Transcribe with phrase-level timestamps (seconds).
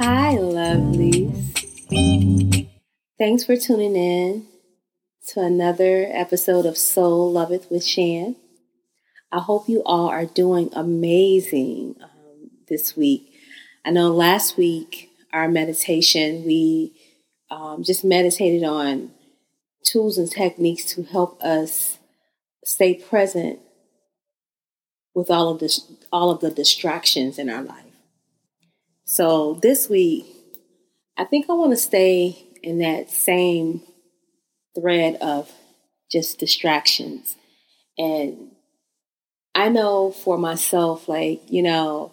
[0.00, 1.34] Hi, lovelies.
[3.18, 4.46] Thanks for tuning in
[5.30, 8.36] to another episode of Soul Loveth with Shan.
[9.32, 13.28] I hope you all are doing amazing um, this week.
[13.84, 16.94] I know last week, our meditation, we
[17.50, 19.10] um, just meditated on
[19.84, 21.98] tools and techniques to help us
[22.64, 23.58] stay present
[25.12, 25.76] with all of the
[26.12, 27.87] all of the distractions in our life.
[29.10, 30.26] So this week,
[31.16, 33.80] I think I want to stay in that same
[34.78, 35.50] thread of
[36.12, 37.34] just distractions.
[37.96, 38.50] And
[39.54, 42.12] I know for myself, like, you know,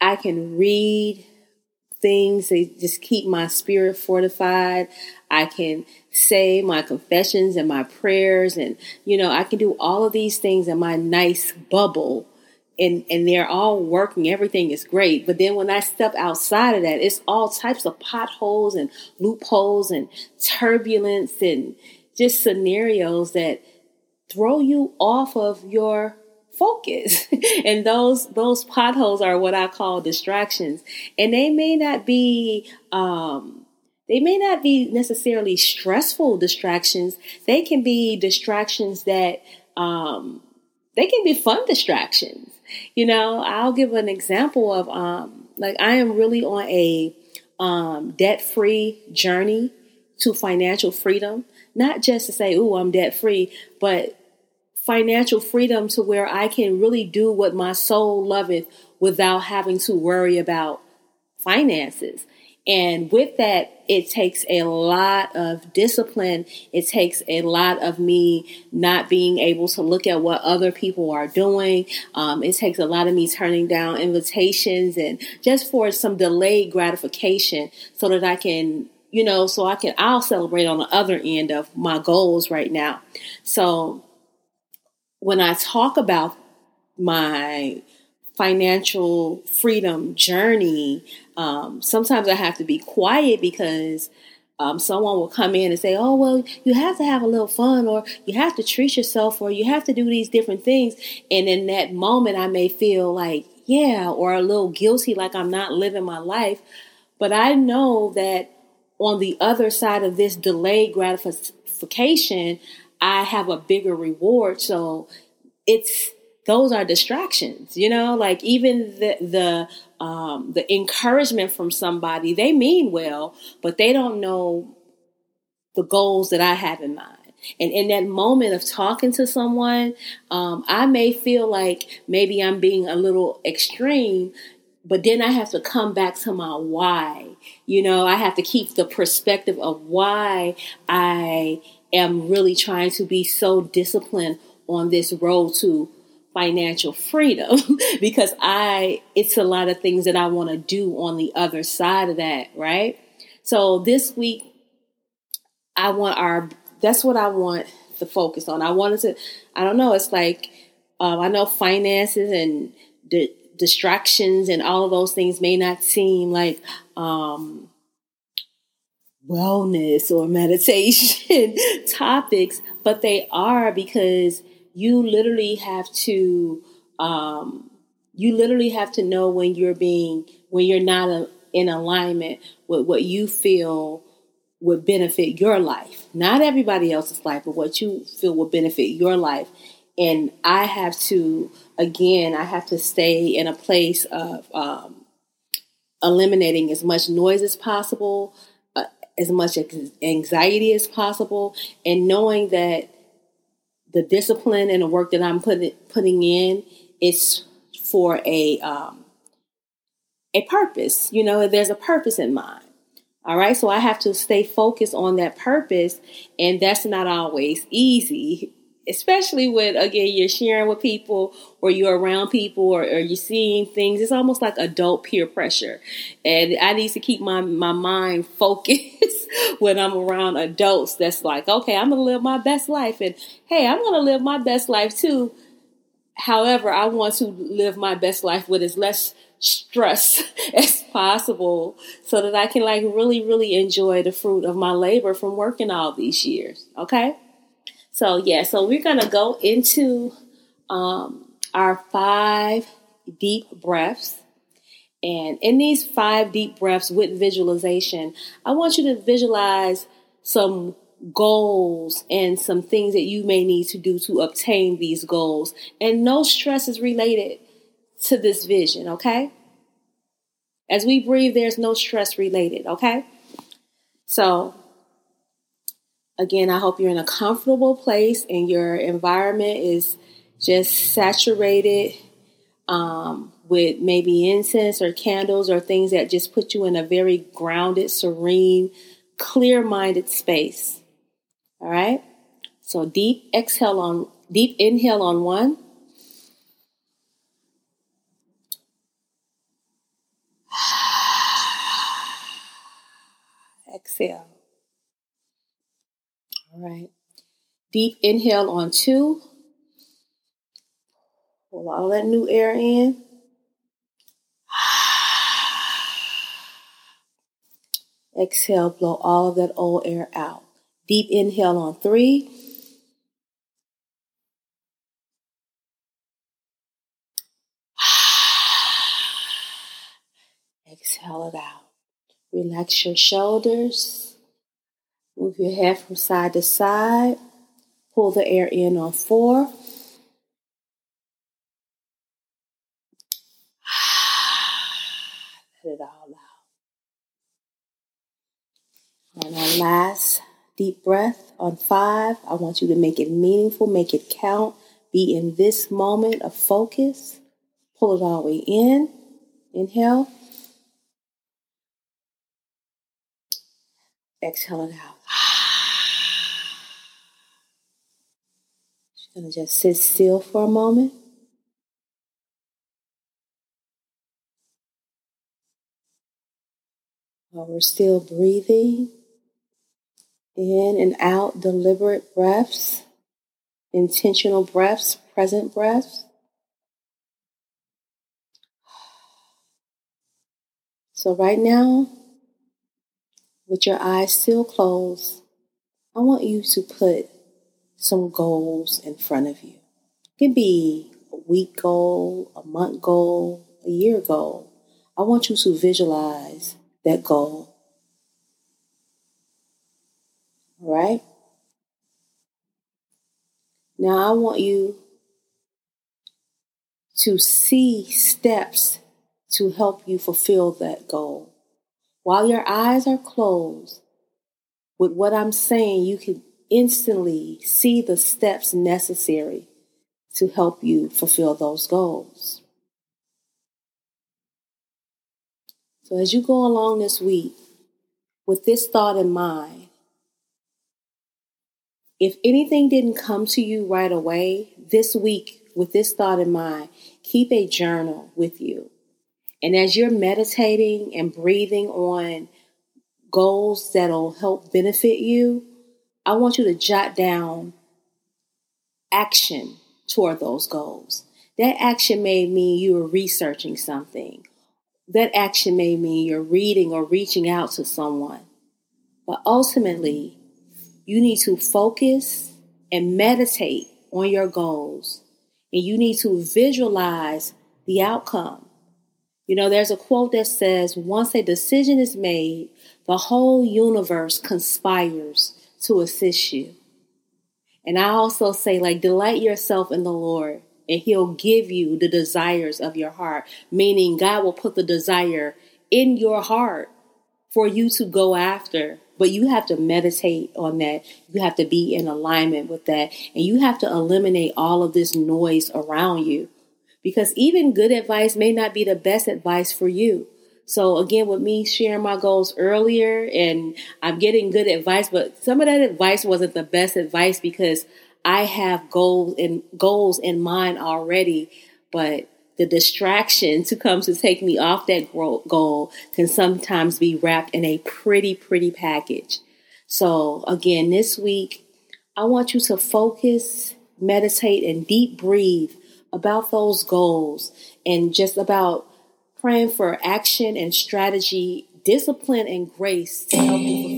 [0.00, 1.26] I can read
[2.00, 4.86] things that just keep my spirit fortified.
[5.28, 10.04] I can say my confessions and my prayers, and, you know, I can do all
[10.04, 12.28] of these things in my nice bubble
[12.78, 15.26] and and they're all working everything is great.
[15.26, 19.90] But then when i step outside of that it's all types of potholes and loopholes
[19.90, 20.08] and
[20.42, 21.74] turbulence and
[22.16, 23.62] just scenarios that
[24.30, 26.16] throw you off of your
[26.52, 27.26] focus.
[27.64, 30.82] And those those potholes are what i call distractions.
[31.18, 33.66] And they may not be um
[34.08, 37.16] they may not be necessarily stressful distractions.
[37.46, 39.42] They can be distractions that
[39.76, 40.42] um
[40.96, 42.55] they can be fun distractions
[42.94, 47.14] you know, I'll give an example of um, like I am really on a
[47.58, 49.72] um, debt free journey
[50.18, 51.44] to financial freedom.
[51.74, 54.18] Not just to say, "Oh, I'm debt free," but
[54.74, 58.66] financial freedom to where I can really do what my soul loveth
[59.00, 60.80] without having to worry about
[61.38, 62.24] finances.
[62.66, 66.46] And with that, it takes a lot of discipline.
[66.72, 71.12] It takes a lot of me not being able to look at what other people
[71.12, 71.86] are doing.
[72.14, 76.72] Um, it takes a lot of me turning down invitations and just for some delayed
[76.72, 81.20] gratification so that I can, you know, so I can, I'll celebrate on the other
[81.22, 83.00] end of my goals right now.
[83.44, 84.04] So
[85.20, 86.36] when I talk about
[86.98, 87.82] my
[88.36, 91.04] financial freedom journey,
[91.36, 94.10] um, sometimes I have to be quiet because
[94.58, 97.46] um, someone will come in and say, "Oh, well, you have to have a little
[97.46, 100.94] fun, or you have to treat yourself, or you have to do these different things."
[101.30, 105.50] And in that moment, I may feel like, yeah, or a little guilty, like I'm
[105.50, 106.60] not living my life.
[107.18, 108.50] But I know that
[108.98, 112.58] on the other side of this delayed gratification,
[113.00, 114.60] I have a bigger reward.
[114.60, 115.08] So
[115.66, 116.10] it's
[116.46, 118.14] those are distractions you know?
[118.14, 124.20] Like even the the um, the encouragement from somebody they mean well but they don't
[124.20, 124.76] know
[125.74, 127.18] the goals that i have in mind.
[127.60, 129.94] And in that moment of talking to someone
[130.30, 134.32] um, i may feel like maybe i'm being a little extreme
[134.84, 137.28] but then i have to come back to my why.
[137.66, 140.56] You know i have to keep the perspective of why
[140.88, 141.60] i
[141.92, 145.88] am really trying to be so disciplined on this road to
[146.36, 147.58] financial freedom
[148.00, 151.62] because I it's a lot of things that I want to do on the other
[151.62, 153.00] side of that, right?
[153.42, 154.44] So this week
[155.76, 156.50] I want our
[156.82, 157.66] that's what I want
[158.00, 158.60] to focus on.
[158.60, 159.16] I wanted to
[159.54, 160.50] I don't know, it's like
[161.00, 162.74] um, I know finances and
[163.08, 166.60] di- distractions and all of those things may not seem like
[166.98, 167.70] um,
[169.26, 171.56] wellness or meditation
[171.88, 174.42] topics, but they are because
[174.76, 176.62] you literally have to
[176.98, 177.70] um,
[178.12, 182.84] you literally have to know when you're being when you're not a, in alignment with
[182.84, 184.02] what you feel
[184.60, 186.06] would benefit your life.
[186.12, 189.48] Not everybody else's life but what you feel will benefit your life.
[189.96, 195.06] And i have to again i have to stay in a place of um,
[196.02, 198.34] eliminating as much noise as possible
[198.74, 198.84] uh,
[199.18, 199.56] as much
[200.02, 202.90] anxiety as possible and knowing that
[203.96, 206.62] the discipline and the work that I'm putting putting in
[207.00, 207.44] is
[207.82, 209.06] for a um,
[210.34, 211.10] a purpose.
[211.12, 212.62] You know, there's a purpose in mind.
[213.24, 215.98] All right, so I have to stay focused on that purpose,
[216.38, 218.52] and that's not always easy
[218.88, 223.66] especially when again you're sharing with people or you're around people or, or, you're seeing
[223.66, 225.80] things it's almost like adult peer pressure.
[226.24, 229.28] And i need to keep my, my mind focused
[229.58, 233.14] when i'm around adults that's like okay i'm gonna live my best life and
[233.46, 235.32] hey i'm gonna live my best life too.
[236.14, 240.22] However i want to live my best life with as less stress
[240.54, 245.12] as possible so that i can like really really enjoy the fruit of my labor
[245.12, 247.16] from working all these years okay
[247.96, 250.12] so, yeah, so we're going to go into
[250.68, 252.66] um, our five
[253.18, 254.20] deep breaths.
[255.02, 258.12] And in these five deep breaths with visualization,
[258.44, 259.86] I want you to visualize
[260.22, 260.76] some
[261.14, 265.54] goals and some things that you may need to do to obtain these goals.
[265.80, 267.38] And no stress is related
[268.02, 269.32] to this vision, okay?
[270.68, 273.06] As we breathe, there's no stress related, okay?
[274.04, 274.54] So,
[276.18, 279.96] again, I hope you're in a comfortable place and your environment is
[280.40, 281.94] just saturated
[282.68, 287.18] um, with maybe incense or candles or things that just put you in a very
[287.34, 288.70] grounded, serene,
[289.18, 290.80] clear minded space.
[291.60, 292.02] All right?
[292.62, 295.58] So deep exhale on deep inhale on one.
[303.74, 304.35] Exhale.
[306.56, 306.88] All right.
[307.70, 309.20] Deep inhale on two.
[311.50, 313.04] Pull all that new air in.
[318.22, 320.44] Exhale, blow all of that old air out.
[320.88, 322.30] Deep inhale on three.
[330.72, 331.64] Exhale it out.
[332.32, 334.05] Relax your shoulders.
[335.16, 337.16] Move your head from side to side.
[337.94, 339.44] Pull the air in on four.
[345.64, 346.08] Let it all
[349.16, 349.24] out.
[349.24, 350.20] And our last
[350.56, 352.16] deep breath on five.
[352.28, 354.54] I want you to make it meaningful, make it count.
[354.92, 357.20] Be in this moment of focus.
[357.78, 358.88] Pull it all the way in.
[359.52, 360.10] Inhale.
[364.26, 364.96] Exhale it out.
[368.96, 370.92] Just gonna just sit still for a moment.
[377.30, 378.90] While we're still breathing
[380.36, 382.82] in and out, deliberate breaths,
[383.72, 386.04] intentional breaths, present breaths.
[390.94, 391.88] So, right now,
[393.46, 395.22] with your eyes still closed,
[395.94, 397.08] I want you to put
[397.76, 399.54] some goals in front of you.
[399.54, 404.52] It can be a week goal, a month goal, a year goal.
[404.98, 407.54] I want you to visualize that goal.
[410.60, 411.02] All right?
[413.78, 414.76] Now I want you
[416.96, 418.78] to see steps
[419.32, 421.35] to help you fulfill that goal.
[422.06, 423.82] While your eyes are closed,
[424.78, 429.48] with what I'm saying, you can instantly see the steps necessary
[430.14, 432.42] to help you fulfill those goals.
[435.82, 437.32] So, as you go along this week
[438.24, 439.66] with this thought in mind,
[441.98, 446.68] if anything didn't come to you right away this week with this thought in mind,
[447.02, 448.70] keep a journal with you.
[449.42, 452.28] And as you're meditating and breathing on
[453.10, 455.44] goals that'll help benefit you,
[456.04, 457.52] I want you to jot down
[458.92, 459.56] action
[459.86, 461.04] toward those goals.
[461.38, 464.26] That action may mean you are researching something.
[464.88, 468.20] That action may mean you're reading or reaching out to someone.
[469.06, 470.16] But ultimately,
[470.86, 472.32] you need to focus
[472.72, 475.02] and meditate on your goals.
[475.52, 477.34] And you need to visualize
[477.66, 478.45] the outcome.
[479.26, 482.48] You know, there's a quote that says, once a decision is made,
[482.86, 486.54] the whole universe conspires to assist you.
[487.64, 491.88] And I also say, like, delight yourself in the Lord, and He'll give you the
[491.88, 495.34] desires of your heart, meaning God will put the desire
[495.72, 496.70] in your heart
[497.30, 498.78] for you to go after.
[498.98, 500.84] But you have to meditate on that.
[501.12, 502.92] You have to be in alignment with that.
[503.14, 506.28] And you have to eliminate all of this noise around you
[506.86, 510.06] because even good advice may not be the best advice for you.
[510.44, 515.40] So again, with me sharing my goals earlier and I'm getting good advice, but some
[515.40, 517.66] of that advice wasn't the best advice because
[518.04, 521.28] I have goals and goals in mind already,
[521.72, 527.30] but the distraction to come to take me off that goal can sometimes be wrapped
[527.34, 529.18] in a pretty, pretty package.
[529.66, 531.44] So again, this week,
[531.96, 535.50] I want you to focus, meditate, and deep breathe
[535.96, 537.32] about those goals
[537.66, 538.66] and just about
[539.20, 543.75] praying for action and strategy, discipline and grace to help you